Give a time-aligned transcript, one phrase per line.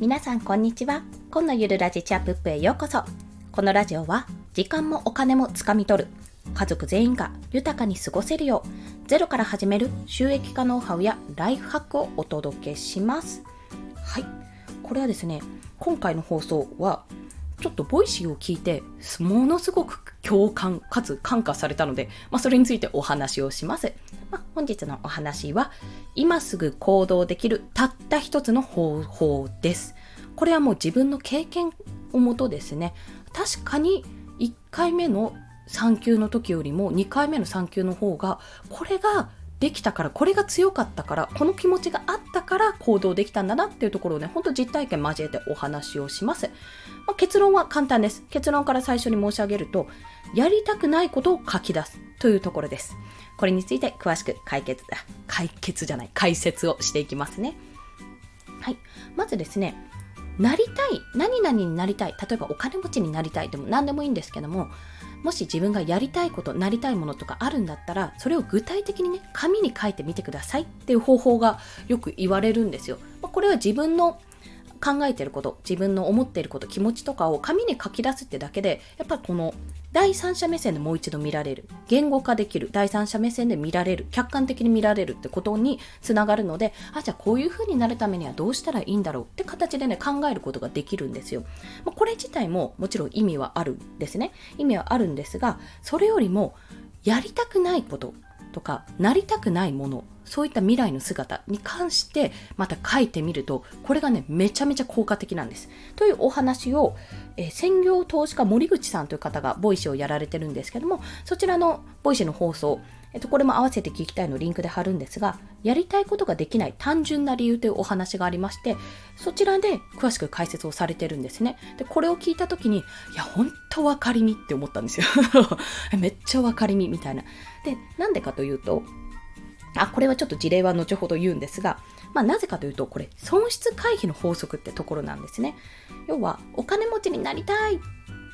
[0.00, 1.02] 皆さんこんにちは。
[1.28, 3.02] 今のゆるラジチャップップへようこそ。
[3.50, 6.08] このラジオは時間もお金もつかみ取る。
[6.54, 13.42] 家族全員が豊かに過ごせるようゼロから始める収益化ノウハウやライフハックをお届けします。
[13.96, 14.24] はい。
[14.84, 15.40] これはですね
[15.80, 17.02] 今回の放送は
[17.60, 18.84] ちょっとボイシーを聞いて
[19.18, 23.92] ものすごく共感かつ感化されたので、まあ、それについてお話をします、
[24.30, 25.70] まあ、本日のお話は
[26.14, 29.94] 今すぐ行動できるたった一つの方法です。
[30.36, 31.72] これはもう自分の経験
[32.12, 32.94] をもとですね。
[33.32, 34.04] 確かに
[34.38, 35.34] 1回目の
[35.66, 39.30] 産休の時よりも2回目の産休の方がこれが
[39.60, 46.48] できたからこれが強かったからこの気持ちがあったから行動できたんだなっていうところをねほんと実体験交えてお話をします、
[47.06, 48.22] まあ、結論は簡単です。
[48.30, 49.88] 結論から最初に申し上げると
[50.34, 52.94] やりたくないことを書き出すというところです。
[53.36, 54.84] これについて詳しく解決
[55.26, 57.54] 解決じゃない解説をしていきますね。
[58.60, 58.76] はい。
[59.16, 59.74] まずですね
[60.38, 62.14] なりたい何々になりたい。
[62.20, 64.68] 例えばお金持ちになりたいでも何でもいいんですけども
[65.22, 72.98] もし自分がやりたいことなりたいものとかあるんだったらそれを具体的にね紙に書いてみてくださいっていう方法がよく言われるんですよ。
[73.20, 74.20] これは自分の
[74.80, 79.52] 考えてること自分の思っていること気持ちとかを紙に書き出すってだけでやっぱこの
[79.90, 81.68] 第三者目線でもう一度見られる。
[81.88, 82.68] 言語化できる。
[82.70, 84.06] 第三者目線で見られる。
[84.10, 91.42] 客観的に見られるってことにつながるのであじゃあこういう風になるためにはどうしたらいいんだろうって形でね考えることができるんですよ、
[91.84, 94.32] まあ、これ自体ももちろん意味はあるんですね。
[94.58, 96.54] 意味はあるんですがそれよりも
[97.04, 98.12] やりたくないこと。
[98.52, 105.68] とかなりたくないものそういった未来の姿に関してまた書いてみるとこれがねめちゃめちゃ効果的なんです。
[105.96, 106.96] というお話を、
[107.36, 112.80] えー、専業投資家森口さんという方がボイシーをやられてるんですけどもそちらのボイシーの放送
[113.14, 118.76] えっと、これも合わせて聞きたいのリンクで貼るんですが、やりたいことができない単純な理由というお話がありまして、
[119.16, 121.56] そちらで詳しく解説をされてるんですね。
[121.78, 122.82] で、これを聞いた時に、い
[123.16, 125.06] や、ほんと分かりみって思ったんですよ。
[125.98, 127.22] めっちゃ分かりみみたいな。
[127.64, 128.82] で、なんでかというと、
[129.76, 131.78] あ、これはちょっと事例は後ほど言うんですが、
[132.14, 135.54] まあ、なぜかというと、これ、損失回避の法則ってところなんですね。
[136.08, 137.78] 要は、お金持ちになりたいっ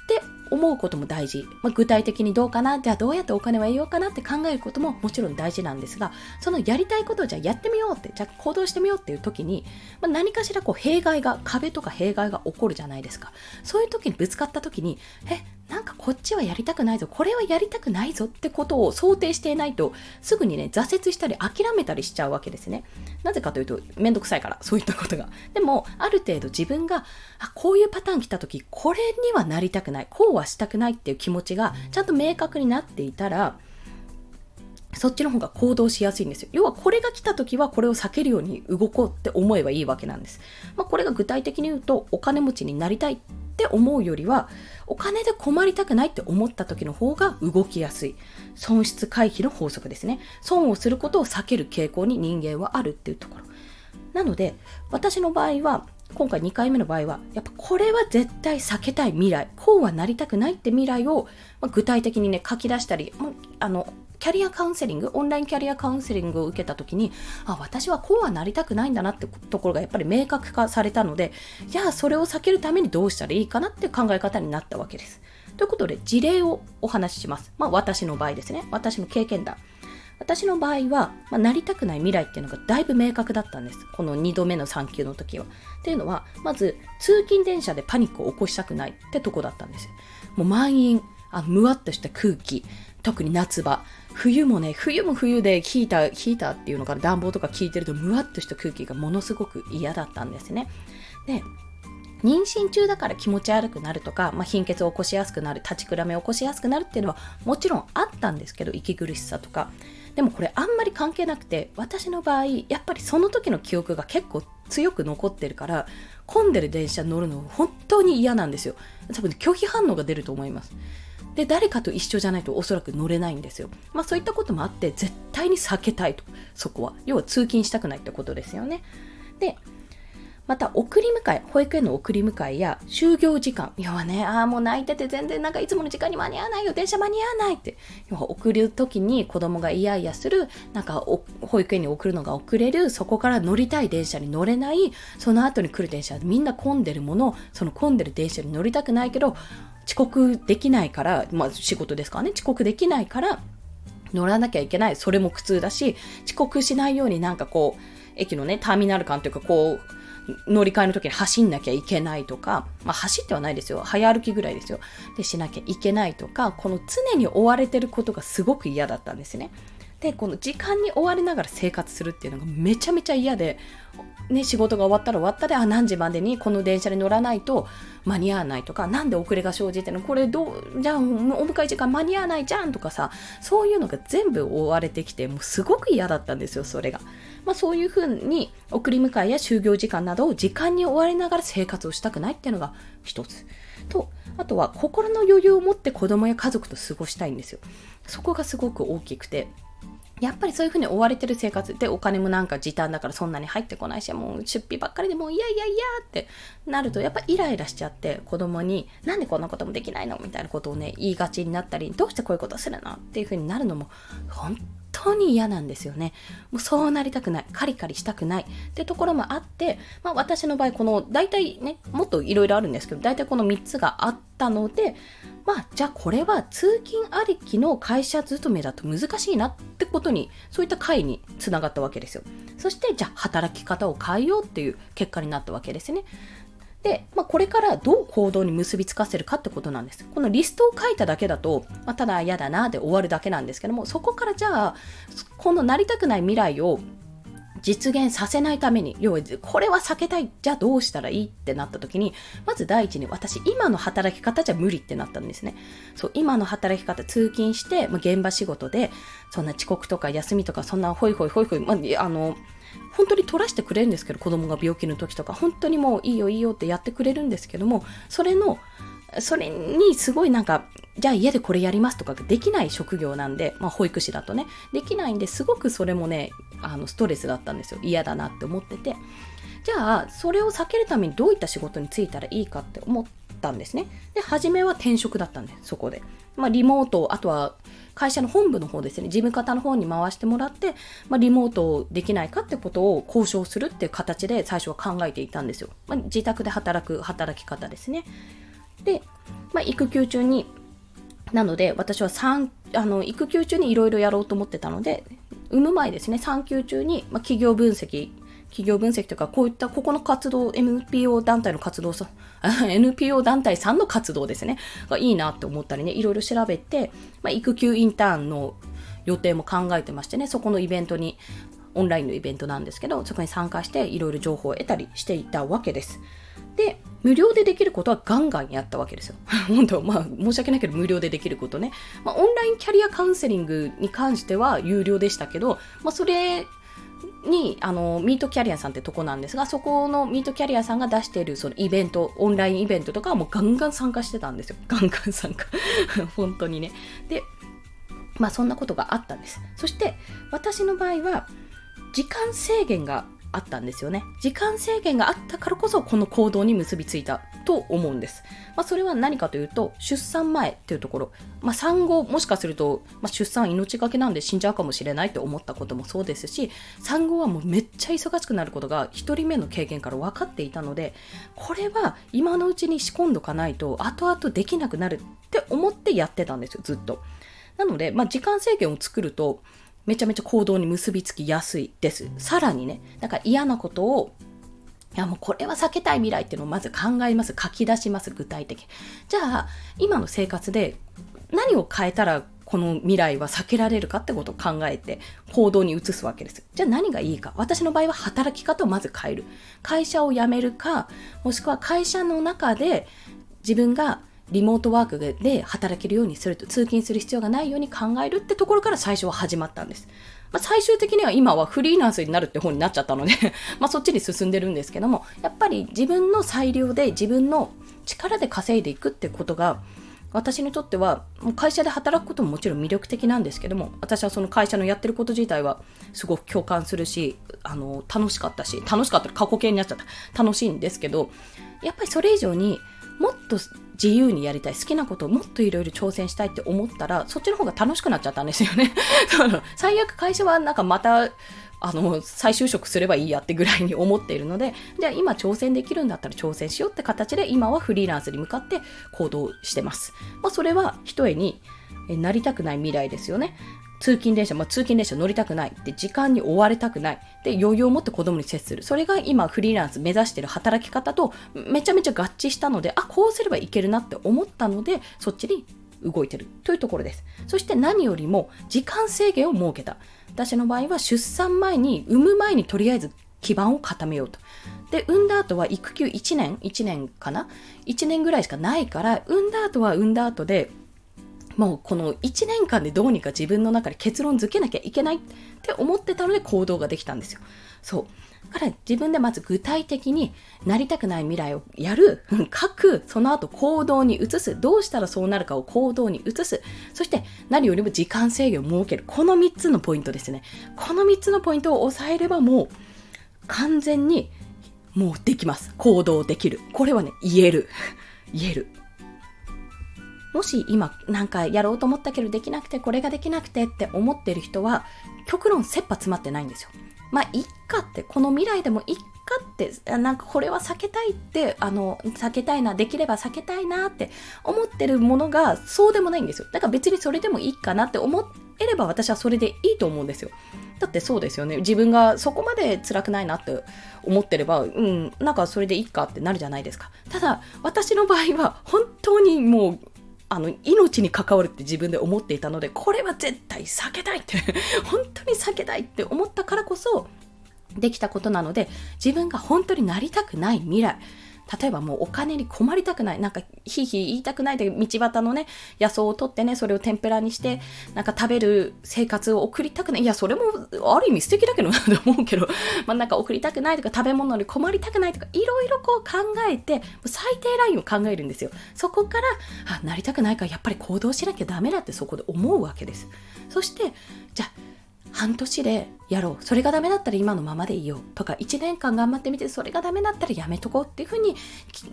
[0.04, 9.64] って思うことも大事、まあ、具体的にどうかなじゃあどうやってお金は得ようかなって考えることももちろん大事なんですがそのやりたいことをじゃあやってみようってじゃあ行動してみようっていう時に、
[10.00, 13.32] まあ、何かしらこう弊害が壁とか弊害が起こるじゃないですか。
[13.62, 14.98] そういう時にぶつかった時に
[15.30, 22.84] えなんかこっちはやりたくないぞこれはやりたくないぞってことを想定していないとすぐにね挫折したり諦めたりしちゃうわけですね。
[23.22, 25.28] なぜかというとめんどくさいからそういったことが。
[25.54, 27.04] でもある程度自分が
[27.38, 33.56] あこういうパターン来た時これにはなりたくないこうはしたくないっていう気持ちがちゃんと明確になっていたら
[34.96, 36.48] そっちの方が行動しやすいんですよ。
[36.52, 40.40] 要はこれが来た時はこれを避けるように動こうって思えばいいわけなんです。
[40.76, 43.16] まあ、これが具体的に言うとお金持ちになりたいっ
[43.56, 44.48] て思うよりは
[44.86, 48.16] お金で困りたくないって思った時の方が動きやすい
[48.56, 53.44] 損失回避の法則ですね損をすることを避ける傾向に人間はあるっていうところ
[54.12, 54.54] なので
[54.90, 61.28] 私の場合は今回2回目の場合はやっぱこれは絶対避けたい未来こうはなりたくないって未来を
[61.60, 63.12] ま具体的にね書き出したり
[63.58, 67.12] あのキャリアカウンセリング、オンラインキャリアカウンセリングを受けた時に、
[67.46, 71.32] あ、私はこうはなりたくないんだなってところがやっぱり明確化されたので、
[71.66, 75.20] じゃあそれを避けるためにどうしたらいいかなって考え方になったわけです。
[75.56, 77.52] ということで、事例をお話しします。
[77.58, 78.64] まあ私の場合ですね。
[78.70, 79.56] 私の経験談。
[80.18, 83.86] 私の場合は、まあ、なりたくない未来っていうのがだいぶ明確だったんです。
[83.92, 85.44] この2度目の産休の時は。
[85.44, 85.48] っ
[85.82, 89.88] ていうのは、まず、通勤電車でパニックを起こしたくないってとこだったんです。
[90.36, 92.64] もう満員、あむわっとした空気、
[93.02, 93.84] 特に夏場。
[94.14, 100.68] 冬もね、冬も冬でヒーター、ヒーターっていうのかな、暖房とか効いてるとムワっとした空気がものすごく嫌だったんですね。
[101.26, 101.42] で、
[102.22, 109.70] 妊娠中だから気持ち悪くなるとか、まあ、貧血を起こしやすくなる、立ちくらめを起こしやすくなるっていうのはもちろんあったんですけど、息苦しさとか。
[110.14, 115.86] でもこれあんまり関係なくて、私の場合、やっぱりその時の記憶が結構強く残ってるから、
[116.24, 118.74] 混んでる電車乗るの本当に嫌なんですよ。
[119.12, 120.72] 多分拒否反応が出ると思います。
[121.34, 123.68] で誰かと一緒じゃないとおそらく乗れないんですよ。
[123.92, 128.82] まあそういったこともあって絶対に避けたいとそこは要は通勤したくないってことですよね。
[129.38, 129.56] で
[130.46, 133.72] また送り迎え保育園の送り迎えや就業時間。
[133.78, 136.72] 要はねああもう泣いてて全然なんかいつもの時間に間に合わないよ。
[136.72, 137.76] 電車間に合わないって。
[138.10, 141.04] 要は送る時に子供がイヤイヤするなんか
[141.40, 144.92] 保育園に送るのが遅れるそこから乗りたい電車に乗れない。
[145.18, 147.34] その後に来る電車みんな混んでるもの。
[147.52, 149.36] その混んでる電車に乗りたくないけど
[149.86, 153.40] 遅刻できないから、まあ仕事ですからね、遅刻できないから
[154.12, 154.96] 乗らなきゃいけない。
[154.96, 157.80] それも苦痛だし、遅刻しないようになんかこう、
[158.16, 159.80] 駅のね、ターミナル感というかこう、
[160.46, 163.82] 乗り換えの時に走んなきゃいけないとか、まあ、走ってはないですよ。
[163.84, 164.78] 早歩きぐらいですよ。
[165.16, 166.78] で、しなきゃいけないとか、この
[167.12, 169.50] 常に追われてることがすごく嫌だったんですね。
[170.04, 173.58] でこの時間に追われながら生活するっていうのがめちゃめちゃ嫌で、
[174.28, 177.66] ね、仕事が終わったら終わったであ何時までにこの電車に乗らないと
[178.04, 180.06] 間に合わないとか何で遅れが生じてるの？
[180.06, 183.10] これどうじゃあお迎え時間間に合わないじゃんとかさ
[183.40, 187.00] そういうのが全部追われてきてもうすごく嫌だったんですよそれが。
[187.46, 193.46] まあ、そういうふうに送り迎えや就業時間などを時間に追われながら生活をしたくないっていうのが一つ。
[193.88, 197.58] とあとは心の余裕を持って子供や家族と過ごしたいんですよ。
[198.06, 199.48] そこがすごく大きくて。
[200.20, 201.76] やっぱりそういうふうに追われてる生活。
[201.76, 205.74] でお金もなんか時短だからそんなに入ってこないしもう出費ばっかりでもういやいやいや
[206.06, 206.28] って
[206.66, 210.18] なるとやっぱイライラしちゃって子供になんでこんなこともできないの？
[210.22, 212.92] みたいなことをね言いがちになったりどうしてこういうことするの？
[212.92, 213.90] っていうふうになるのも
[214.30, 214.56] 本
[215.04, 216.12] 当に嫌なんですよね。
[216.50, 217.44] もうそうなりたくない。
[217.52, 218.42] カリカリしたくない。
[218.42, 224.96] ってところもあって、まあ私の場合、この大体ね、もっといろいろあるんですけど、大体この3つがあったので、
[225.44, 232.22] まあじゃあこれは通勤ありきの会社勤めだと難しいなってことに、そういった会につながったわけですよ。
[232.56, 236.04] そしてじゃあ働き方を変えようっていう結果になったわけですね。
[236.84, 240.04] で、まあ、これからどう行動に結びつかせるかってことなんです。
[240.14, 244.74] このリストを書いただけだと、まあ、ただ嫌だなで終わるだけなんですけども、そこからじゃあ、
[245.38, 246.78] このなりたくない未来を
[247.62, 252.12] 実現させないために、要はこれは避けたい、じゃあどうしたらいいってなった時に、
[252.44, 255.54] まず第一に私、今の働き方じゃ無理ってなったんですね。
[255.96, 258.90] そう、今の働き方、通勤して、まあ、現場仕事で、
[259.30, 262.36] そんな遅刻とか休みとか、そんなホイホイホイホイ、まあ、あの、
[262.92, 268.58] 本当に取らせてくれるんですけど子供が病気の時とか本当にもういいよいいよってやってくれるんですけどもそれの
[269.20, 270.64] それにすごいなんか
[270.98, 276.30] じゃあ家でこれやりますとかできない職業なんで、まあ、保育士だとねできないんですごくそれもね
[276.62, 277.80] あのストレスだったんですよ。
[277.82, 278.96] 嫌だなって思ってて。
[279.64, 283.04] じゃあそれを避けるためにどういった仕事に就いたらいいかって思っ
[283.44, 286.02] たんですねで初めは転職だったんですそこで、
[286.36, 287.54] まあ、リモートあとは
[287.94, 290.74] 会社の本部の方ですね、事務方の方に回してもらって、
[291.08, 295.68] まあ、リモートできないかってことを交渉するっていう形で最初は考えていたんですよ。
[295.86, 298.04] まあ、自宅で働く働き方ですね。
[298.82, 299.02] で、
[299.52, 300.46] まあ、育休中に、
[301.32, 305.04] なので私は3あの育休中にいろいろやろうと思ってたので、
[305.50, 308.10] 産む前ですね、産休中に、まあ、企業分析
[308.54, 312.08] 企業分析とか、こういったここの活動、NPO 団体の活動さ、
[312.62, 314.58] NPO 団体さんの活動ですね、
[314.88, 316.92] がいいなって思ったりね、いろいろ調べて、
[317.24, 318.54] まあ、育休インターンの
[319.06, 321.18] 予定も考えてましてね、そこのイベントに、
[321.74, 325.98] オンラインのイベントなんですけど、そこに参加していろいろ情報を得たりしていたわけです。
[326.54, 329.16] で、無料でできることはガンガンやったわけですよ。
[329.48, 331.72] 本当、まあ、申し訳ないけど、無料でできることね。
[332.04, 336.46] まあ、オンラインキャリアカウンセリングに関しては有料でしたけど、まあ、それ
[337.26, 344.56] にあのミートキャリアさんってとこなんですがそこのミートキャリアさんが出しているそのイベントオンラインイベントとかはもうガンガン参加してたんですよ。
[344.68, 345.46] ガンガン参加。
[346.16, 346.72] 本当にね。
[347.08, 347.22] で
[348.18, 349.40] まあそんなことがあったんです。
[349.56, 349.94] そして
[350.30, 351.28] 私の場合は
[351.92, 354.04] 時間制限があったんですよね。
[354.20, 357.22] 時間制限があったからこそこの行動に結びついた。
[357.44, 358.22] と思うんです。
[358.56, 366.50] まあ、それは何かというと、出産前っていうところ、まあ、産後、もしかすると、まあ、出産命がけなんで死んじゃうかもしれないって思ったこともそうですし、
[366.80, 370.94] 産後はもうめっちゃ忙しくなることが1人目の経験から分かっていたので、
[371.34, 377.02] これは今のうちに仕込んどかないと後々できなくなるって思ってやってたんですよ、ずっと。
[377.56, 379.42] なので、まあ、時間制限を作ると、
[379.86, 382.08] めちゃめちゃ行動に結びつきやすいです。
[382.18, 384.12] さらにね、だか嫌なことを
[384.94, 387.34] いやもうこれは避けたい未来っていうのをまず考えます。
[387.40, 388.10] 書き出します。
[388.10, 388.66] 具体的。
[389.08, 389.48] じゃあ、
[389.78, 390.76] 今の生活で
[391.32, 395.00] 何を変えたらこの未来は避けられるかってことを考えて
[395.32, 396.44] 行動に移すわけです。
[396.54, 397.32] じゃあ何がいいか。
[397.36, 399.24] 私の場合は働き方をまず変える。
[399.62, 400.88] 会社を辞めるか、
[401.24, 402.86] もしくは会社の中で
[403.42, 409.88] 自分がリモートワークで働けるようにすると、通勤する必要がないように考えるってところから最初は始まったんです。
[410.34, 413.12] まあ、最終的には今はフリーランスになるって本になっちゃったので
[413.60, 417.52] まそっちに進んでるんですけども、やっぱり自分の裁量で自分の
[417.86, 419.60] 力で稼いでいくってことが、
[420.12, 421.04] 私にとっては
[421.36, 425.60] 会社で働くことももちろん魅力的なんですけども私はその会社のやってること自体は
[425.92, 429.78] すごく共感するしあの楽しかったし楽しかったら過去形になっちゃっ
[430.14, 430.22] た。
[430.22, 431.10] 楽しいんですけど
[431.64, 432.60] やっぱりそれ以上に
[432.98, 433.38] もっと
[433.74, 438.72] 自由にやりたい好きなことをもっといろいろ挑戦したいって思ったらそっちの方が楽しくなっちゃったんですよね。
[439.56, 441.10] 最悪会社はなんかまた
[441.60, 448.60] あの再就職すればいいやってぐらいに思っているのでじゃあ今挑戦できるんだったら挑戦しようって形で今はフリーランスに向かって
[448.92, 451.40] 行動してます、まあ、それは一重に
[451.88, 453.36] なりたくない未来ですよね。
[453.80, 455.52] 通勤電車、まあ、通勤電車乗りたくない。
[455.64, 456.98] で、時間に追われたくない。
[457.24, 458.62] で、余裕を持って子供に接する。
[458.62, 465.44] それが今、フリーランス目指している働き方とめちゃめちゃ合致したので、あ、こうすればいけるなって思ったので、そっちに
[465.82, 467.04] 動いてるというところです。
[467.26, 469.76] そして何よりも、時間制限を設けた。
[470.10, 472.90] 私の場合は出産前に、産む前にとりあえず
[473.20, 474.20] 基盤を固めようと。
[474.70, 477.28] で、産んだ後は育休1年 ?1 年かな
[477.66, 480.50] ?1 年ぐらいしかないから、産んだ後は産んだ後で、
[481.36, 484.98] もうこの1年間でどうにか自分の中で結論づけなきゃいけないっ
[485.42, 487.20] て思ってたので行動ができたんですよ。
[487.62, 487.86] そう。
[488.32, 490.12] だから自分でまず具体的に
[490.46, 498.84] なりたくない未来をやる、書く、その後行動に移す、どうしたらそうなるかを行動に移す、そして何よりも時間制限を設ける。
[498.86, 500.22] この3つのポイントですね。
[500.56, 502.48] この3つのポイントを押さえればもう
[503.26, 504.10] 完全に
[504.74, 505.54] もうできます。
[505.56, 506.40] 行動できる。
[506.52, 507.48] これはね、言える。
[508.12, 508.46] 言える。
[510.14, 514.64] もし今なんかやろうと思ったけどできなくてこれができなくてって思ってる人は
[515.06, 516.50] 極論切羽詰まってないんですよ。
[516.92, 518.82] まあいっかってこの未来でもいっか
[519.22, 523.90] ってなんかこれは避けたいってあの避けたいなできれば避けたいなって
[524.22, 526.28] 思ってるものがそうでもないんですよ。
[526.32, 530.10] だから別にそれでもいいかなって思えれば私はそれでいいと思うんですよ。
[530.58, 531.38] だってそうですよね。
[531.38, 533.42] 自分がそこまで辛くないなって
[533.82, 536.70] 思ってれば、うん、なんかそれでいいかってなるじゃないですか。
[536.90, 539.58] ただ、私の場合は本当にもう
[540.08, 544.18] あの命に関わるって自分で思っていたのでこれは絶対避けたいって
[544.64, 546.86] 本当に避けたいって思ったからこそ
[547.56, 548.48] できたことなので
[548.84, 550.76] 自分が本当になりたくない未来
[551.40, 555.26] 例えばもうお金に困りたくない、なんかひいひい言いたくないで道端のね、
[555.60, 557.40] 野草を取ってね、それを天ぷらにして、
[557.74, 559.82] なんか食べる生活を送りたくない。
[559.82, 560.22] いや、それも
[560.74, 562.28] ある意味素敵だけど なと思うけど、
[562.66, 568.30] まあなんか送りたくないとか食べ物に困りたくないとか、いろいろこう考えて、最低ラインを考えるんですよ。
[568.54, 569.04] そこから、
[569.56, 572.88] あ、なりたくないからやっぱり行動しなきゃダメだってそこで思うわけです。
[573.28, 573.72] そして、
[574.14, 574.30] じゃあ、
[574.92, 576.24] 半年でやろう。
[576.24, 581.16] それがダメだったら今のままでいいよとか1年間頑張ってみてそれがダメだったらやめとこうっていうふうに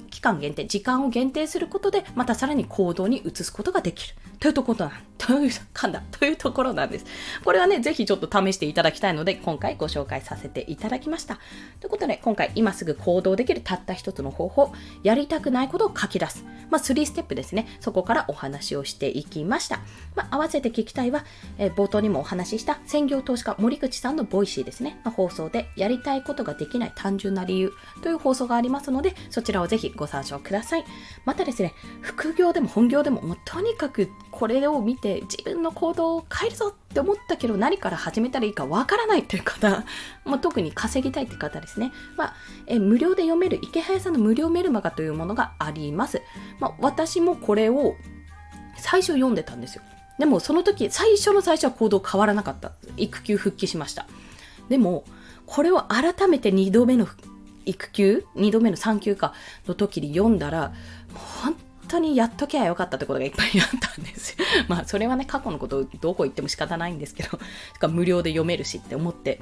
[0.10, 4.16] 期間限定時間を限定することでまたさらに行動に移すことができる。
[4.40, 4.92] というところなん。
[5.22, 6.02] という噛んだ。
[6.12, 7.06] というところなんです。
[7.46, 11.40] これはねぜひちょっと試していただきたいので今回ご紹介させていただきました。
[11.80, 14.74] ということで今回今すぐ行動できるたった一つの方法
[15.04, 16.44] やりたくないことを書き出す。
[16.72, 17.68] まあ3ステップですね。
[17.80, 19.80] そこからお話をしていきました。
[20.16, 21.24] まあ、合わせて聞きたいは、
[21.58, 30.86] え、冒頭にもお話しした専業投資家森口さんのボイシーですね、ま、放送でやりたいことができない単純な理由という放送がありますのでそちらをぜひご参照ください。
[31.26, 39.86] またですね副業でも本業でももうとにかくこれを見て自分の行動を変えるぞって思ったけど何から始めたらいいかわからないという方、
[40.26, 42.36] まあ、特に稼ぎたいって方ですね、まあ、
[42.68, 46.22] え無料で読める池早さんの無料メルマガというものがあります、
[46.60, 47.96] まあ、私もこれを
[48.78, 49.84] 最初読んでたんですよ。
[50.22, 52.74] でもその時、最初の最初は行動変わらなかった。
[52.96, 54.06] 育休復帰しました。
[54.70, 55.04] でも、
[55.48, 57.08] これを改めて2度目の
[57.66, 59.34] 育休 ?2 度目の産休か？
[59.66, 60.74] の時に読んだら、も
[61.16, 61.56] う本
[61.88, 64.46] 当にやっときゃよかったってことがいっぱいあったんですよ。
[64.70, 67.24] まあ、それはね、過去のことどこ行っても仕方ないんですけ
[67.82, 69.42] ど、無料で読めるしって思って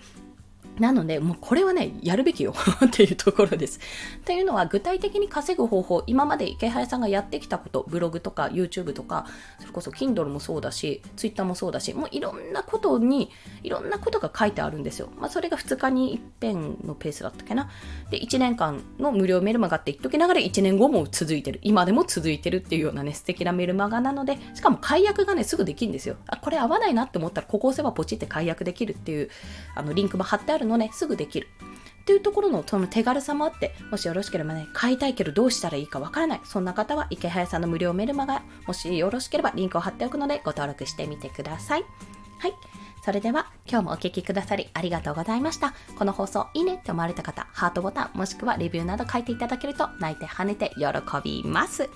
[0.79, 2.53] なので、もうこれはね、やるべきよ
[2.85, 3.79] っていうところです。
[4.17, 9.25] っていうのは、具体的に稼ぐ方法、今まで池早さんがやってきたこと、ブログとか YouTube とか、
[9.59, 13.29] それこそ Kindle もそうだし、Twitter もそうだし、もういろんなことに、
[13.63, 15.09] いろんなことが書いてあるんですよ。
[15.17, 17.69] まあ、それが2日に一遍のペースだったっけな。
[18.09, 21.59] で、1年間の無料メルマガって言っときながら、1年後も続いてる。
[21.63, 26.15] 今でも続いてるっていうようなね、素敵なメルマガなので、しかも解約がね、すぐできるんですよ。
[26.27, 29.29] あ、これ合わないなって思ったら、ここ押せばポチって解約できるっていう、
[29.75, 31.47] あの、リンクも貼ってあるのね、すぐできる。
[32.01, 36.41] っていうところのその手軽さもあって、もしよろしければね、買いたいけどどうしたらいいかわからない。
[36.43, 41.83] そんな方は池早さんの無料メルマガ、もしよろしければリンクを貼っておくのでご登録してみてください。
[42.39, 42.53] はい。
[43.05, 45.73] それでは今日もお聴きくださりありがとうございました。
[45.97, 50.85] この放送いいねって思われた方、ハートボタンもしくはレビューなど書いていただけると泣いて跳ねて喜
[51.23, 51.89] びます。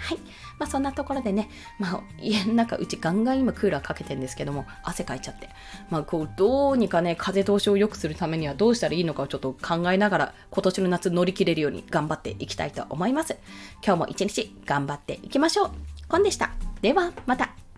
[0.00, 0.18] はい。
[0.58, 5.48] まあそんなところでね、まあ家の中、うちガンガン今クーラーかけてるんですけども、汗かいちゃって。
[5.90, 13.36] まあこう、どうにかね、風通しを良くするためにはどうしたらいいのかをちょっと考えながら、今年の夏乗り切れるように頑張っていきたいと思います。
[13.84, 15.70] 今日も一日頑張っていきましょう。
[16.08, 16.50] コンでした。
[16.82, 17.69] では、また。